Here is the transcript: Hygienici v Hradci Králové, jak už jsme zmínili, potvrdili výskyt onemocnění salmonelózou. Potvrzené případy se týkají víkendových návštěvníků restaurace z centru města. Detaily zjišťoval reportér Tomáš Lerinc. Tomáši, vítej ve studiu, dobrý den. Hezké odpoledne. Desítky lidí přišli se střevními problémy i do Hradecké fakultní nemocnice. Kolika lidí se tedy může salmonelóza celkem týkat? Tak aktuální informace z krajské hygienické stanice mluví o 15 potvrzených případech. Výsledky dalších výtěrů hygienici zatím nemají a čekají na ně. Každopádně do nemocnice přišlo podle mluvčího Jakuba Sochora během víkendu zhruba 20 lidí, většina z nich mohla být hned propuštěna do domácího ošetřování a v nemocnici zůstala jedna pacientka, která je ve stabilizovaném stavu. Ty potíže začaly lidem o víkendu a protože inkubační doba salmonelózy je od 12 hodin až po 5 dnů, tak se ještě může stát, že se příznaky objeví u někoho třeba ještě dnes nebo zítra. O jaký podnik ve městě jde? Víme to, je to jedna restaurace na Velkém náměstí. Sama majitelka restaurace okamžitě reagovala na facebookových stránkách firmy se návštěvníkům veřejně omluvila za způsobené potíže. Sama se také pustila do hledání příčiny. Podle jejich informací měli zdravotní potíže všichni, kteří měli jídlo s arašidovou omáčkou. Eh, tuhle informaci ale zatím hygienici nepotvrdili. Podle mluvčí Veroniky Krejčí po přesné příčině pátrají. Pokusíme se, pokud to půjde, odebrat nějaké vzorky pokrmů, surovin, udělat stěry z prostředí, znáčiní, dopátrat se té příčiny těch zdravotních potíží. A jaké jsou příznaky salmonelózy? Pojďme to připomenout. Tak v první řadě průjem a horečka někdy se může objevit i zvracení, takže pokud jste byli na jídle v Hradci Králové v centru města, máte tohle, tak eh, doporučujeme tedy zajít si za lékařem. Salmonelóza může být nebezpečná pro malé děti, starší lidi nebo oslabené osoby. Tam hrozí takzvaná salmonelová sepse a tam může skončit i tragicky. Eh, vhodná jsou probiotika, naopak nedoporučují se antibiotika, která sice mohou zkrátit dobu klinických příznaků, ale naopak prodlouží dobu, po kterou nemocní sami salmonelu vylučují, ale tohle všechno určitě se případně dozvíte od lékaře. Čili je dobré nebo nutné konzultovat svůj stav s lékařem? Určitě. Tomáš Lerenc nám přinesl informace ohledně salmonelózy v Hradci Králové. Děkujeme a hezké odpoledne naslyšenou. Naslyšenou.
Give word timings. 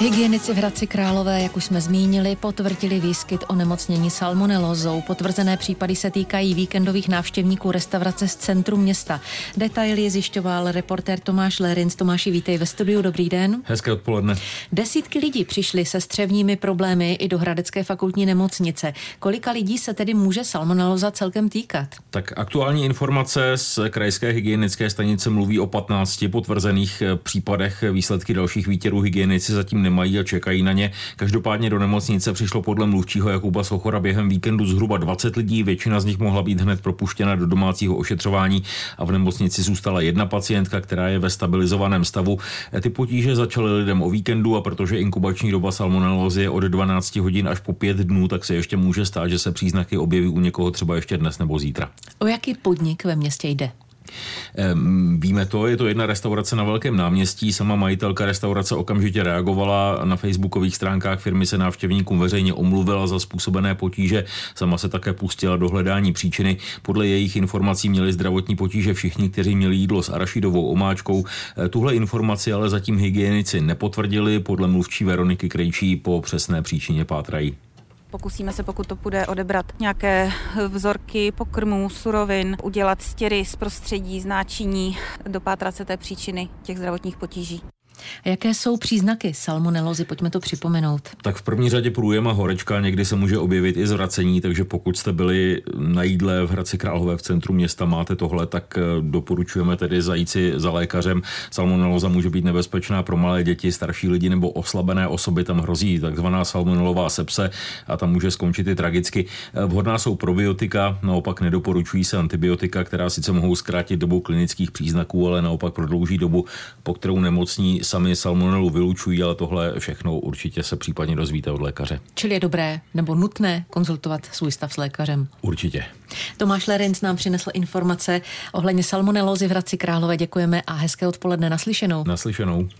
Hygienici 0.00 0.52
v 0.52 0.56
Hradci 0.56 0.86
Králové, 0.86 1.42
jak 1.42 1.56
už 1.56 1.64
jsme 1.64 1.80
zmínili, 1.80 2.36
potvrdili 2.36 3.00
výskyt 3.00 3.44
onemocnění 3.48 4.10
salmonelózou. 4.10 5.00
Potvrzené 5.06 5.56
případy 5.56 5.96
se 5.96 6.10
týkají 6.10 6.54
víkendových 6.54 7.08
návštěvníků 7.08 7.70
restaurace 7.70 8.28
z 8.28 8.36
centru 8.36 8.76
města. 8.76 9.20
Detaily 9.56 10.10
zjišťoval 10.10 10.72
reportér 10.72 11.20
Tomáš 11.20 11.58
Lerinc. 11.58 11.94
Tomáši, 11.94 12.30
vítej 12.30 12.58
ve 12.58 12.66
studiu, 12.66 13.02
dobrý 13.02 13.28
den. 13.28 13.62
Hezké 13.64 13.92
odpoledne. 13.92 14.34
Desítky 14.72 15.18
lidí 15.18 15.44
přišli 15.44 15.84
se 15.84 16.00
střevními 16.00 16.56
problémy 16.56 17.14
i 17.14 17.28
do 17.28 17.38
Hradecké 17.38 17.84
fakultní 17.84 18.26
nemocnice. 18.26 18.92
Kolika 19.18 19.50
lidí 19.50 19.78
se 19.78 19.94
tedy 19.94 20.14
může 20.14 20.44
salmonelóza 20.44 21.10
celkem 21.10 21.48
týkat? 21.48 21.88
Tak 22.10 22.32
aktuální 22.36 22.84
informace 22.84 23.52
z 23.56 23.78
krajské 23.90 24.30
hygienické 24.30 24.90
stanice 24.90 25.30
mluví 25.30 25.60
o 25.60 25.66
15 25.66 26.24
potvrzených 26.32 27.02
případech. 27.22 27.84
Výsledky 27.92 28.34
dalších 28.34 28.66
výtěrů 28.66 29.00
hygienici 29.00 29.52
zatím 29.52 29.87
nemají 29.90 30.18
a 30.18 30.22
čekají 30.22 30.62
na 30.62 30.72
ně. 30.72 30.90
Každopádně 31.16 31.70
do 31.70 31.78
nemocnice 31.78 32.32
přišlo 32.32 32.62
podle 32.62 32.86
mluvčího 32.86 33.30
Jakuba 33.30 33.64
Sochora 33.64 34.00
během 34.00 34.28
víkendu 34.28 34.66
zhruba 34.66 34.96
20 34.96 35.36
lidí, 35.36 35.62
většina 35.62 36.00
z 36.00 36.04
nich 36.04 36.18
mohla 36.18 36.42
být 36.42 36.60
hned 36.60 36.80
propuštěna 36.80 37.36
do 37.36 37.46
domácího 37.46 37.96
ošetřování 37.96 38.62
a 38.98 39.04
v 39.04 39.12
nemocnici 39.12 39.62
zůstala 39.62 40.00
jedna 40.00 40.26
pacientka, 40.26 40.80
která 40.80 41.08
je 41.08 41.18
ve 41.18 41.30
stabilizovaném 41.30 42.04
stavu. 42.04 42.38
Ty 42.80 42.90
potíže 42.90 43.36
začaly 43.36 43.78
lidem 43.78 44.02
o 44.02 44.10
víkendu 44.10 44.56
a 44.56 44.60
protože 44.60 44.98
inkubační 44.98 45.50
doba 45.50 45.72
salmonelózy 45.72 46.42
je 46.42 46.50
od 46.50 46.64
12 46.64 47.16
hodin 47.16 47.48
až 47.48 47.60
po 47.60 47.72
5 47.72 47.96
dnů, 47.96 48.28
tak 48.28 48.44
se 48.44 48.54
ještě 48.54 48.76
může 48.76 49.06
stát, 49.06 49.28
že 49.28 49.38
se 49.38 49.52
příznaky 49.52 49.98
objeví 49.98 50.28
u 50.28 50.40
někoho 50.40 50.70
třeba 50.70 50.96
ještě 50.96 51.16
dnes 51.16 51.38
nebo 51.38 51.58
zítra. 51.58 51.90
O 52.18 52.26
jaký 52.26 52.54
podnik 52.54 53.04
ve 53.04 53.16
městě 53.16 53.48
jde? 53.48 53.70
Víme 55.18 55.46
to, 55.46 55.66
je 55.66 55.76
to 55.76 55.88
jedna 55.88 56.06
restaurace 56.06 56.56
na 56.56 56.64
Velkém 56.64 56.96
náměstí. 56.96 57.52
Sama 57.52 57.76
majitelka 57.76 58.26
restaurace 58.26 58.74
okamžitě 58.74 59.22
reagovala 59.22 60.00
na 60.04 60.16
facebookových 60.16 60.76
stránkách 60.76 61.20
firmy 61.20 61.46
se 61.46 61.58
návštěvníkům 61.58 62.18
veřejně 62.18 62.52
omluvila 62.52 63.06
za 63.06 63.18
způsobené 63.18 63.74
potíže. 63.74 64.24
Sama 64.54 64.78
se 64.78 64.88
také 64.88 65.12
pustila 65.12 65.56
do 65.56 65.68
hledání 65.68 66.12
příčiny. 66.12 66.56
Podle 66.82 67.06
jejich 67.06 67.36
informací 67.36 67.88
měli 67.88 68.12
zdravotní 68.12 68.56
potíže 68.56 68.94
všichni, 68.94 69.28
kteří 69.28 69.56
měli 69.56 69.76
jídlo 69.76 70.02
s 70.02 70.08
arašidovou 70.08 70.70
omáčkou. 70.70 71.24
Eh, 71.64 71.68
tuhle 71.68 71.94
informaci 71.94 72.52
ale 72.52 72.68
zatím 72.68 72.98
hygienici 72.98 73.60
nepotvrdili. 73.60 74.40
Podle 74.40 74.68
mluvčí 74.68 75.04
Veroniky 75.04 75.48
Krejčí 75.48 75.96
po 75.96 76.20
přesné 76.20 76.62
příčině 76.62 77.04
pátrají. 77.04 77.67
Pokusíme 78.10 78.52
se, 78.52 78.62
pokud 78.62 78.86
to 78.86 78.96
půjde, 78.96 79.26
odebrat 79.26 79.72
nějaké 79.80 80.30
vzorky 80.68 81.32
pokrmů, 81.32 81.90
surovin, 81.90 82.56
udělat 82.62 83.02
stěry 83.02 83.44
z 83.44 83.56
prostředí, 83.56 84.20
znáčiní, 84.20 84.98
dopátrat 85.26 85.74
se 85.74 85.84
té 85.84 85.96
příčiny 85.96 86.48
těch 86.62 86.78
zdravotních 86.78 87.16
potíží. 87.16 87.62
A 88.24 88.28
jaké 88.28 88.54
jsou 88.54 88.76
příznaky 88.76 89.34
salmonelózy? 89.34 90.04
Pojďme 90.04 90.30
to 90.30 90.40
připomenout. 90.40 91.08
Tak 91.22 91.36
v 91.36 91.42
první 91.42 91.70
řadě 91.70 91.90
průjem 91.90 92.28
a 92.28 92.32
horečka 92.32 92.80
někdy 92.80 93.04
se 93.04 93.16
může 93.16 93.38
objevit 93.38 93.76
i 93.76 93.86
zvracení, 93.86 94.40
takže 94.40 94.64
pokud 94.64 94.96
jste 94.96 95.12
byli 95.12 95.62
na 95.76 96.02
jídle 96.02 96.46
v 96.46 96.50
Hradci 96.50 96.78
Králové 96.78 97.16
v 97.16 97.22
centru 97.22 97.54
města, 97.54 97.84
máte 97.84 98.16
tohle, 98.16 98.46
tak 98.46 98.78
eh, 98.78 98.82
doporučujeme 99.00 99.76
tedy 99.76 100.02
zajít 100.02 100.28
si 100.28 100.52
za 100.56 100.70
lékařem. 100.70 101.22
Salmonelóza 101.50 102.08
může 102.08 102.30
být 102.30 102.44
nebezpečná 102.44 103.02
pro 103.02 103.16
malé 103.16 103.44
děti, 103.44 103.72
starší 103.72 104.08
lidi 104.08 104.28
nebo 104.28 104.50
oslabené 104.50 105.08
osoby. 105.08 105.44
Tam 105.44 105.58
hrozí 105.58 106.00
takzvaná 106.00 106.44
salmonelová 106.44 107.08
sepse 107.08 107.50
a 107.86 107.96
tam 107.96 108.12
může 108.12 108.30
skončit 108.30 108.68
i 108.68 108.74
tragicky. 108.74 109.26
Eh, 109.54 109.64
vhodná 109.64 109.98
jsou 109.98 110.14
probiotika, 110.14 110.98
naopak 111.02 111.40
nedoporučují 111.40 112.04
se 112.04 112.16
antibiotika, 112.16 112.84
která 112.84 113.10
sice 113.10 113.32
mohou 113.32 113.56
zkrátit 113.56 113.96
dobu 113.96 114.20
klinických 114.20 114.70
příznaků, 114.70 115.28
ale 115.28 115.42
naopak 115.42 115.74
prodlouží 115.74 116.18
dobu, 116.18 116.44
po 116.82 116.94
kterou 116.94 117.20
nemocní 117.20 117.80
sami 117.88 118.16
salmonelu 118.16 118.70
vylučují, 118.70 119.22
ale 119.22 119.34
tohle 119.34 119.80
všechno 119.80 120.18
určitě 120.18 120.62
se 120.62 120.76
případně 120.76 121.16
dozvíte 121.16 121.50
od 121.50 121.60
lékaře. 121.60 122.00
Čili 122.14 122.34
je 122.34 122.40
dobré 122.40 122.80
nebo 122.94 123.14
nutné 123.14 123.64
konzultovat 123.70 124.20
svůj 124.32 124.52
stav 124.52 124.72
s 124.72 124.76
lékařem? 124.76 125.28
Určitě. 125.40 125.84
Tomáš 126.36 126.66
Lerenc 126.66 127.00
nám 127.00 127.16
přinesl 127.16 127.50
informace 127.54 128.20
ohledně 128.52 128.82
salmonelózy 128.82 129.46
v 129.46 129.50
Hradci 129.50 129.76
Králové. 129.76 130.16
Děkujeme 130.16 130.62
a 130.66 130.72
hezké 130.72 131.08
odpoledne 131.08 131.50
naslyšenou. 131.50 132.04
Naslyšenou. 132.04 132.68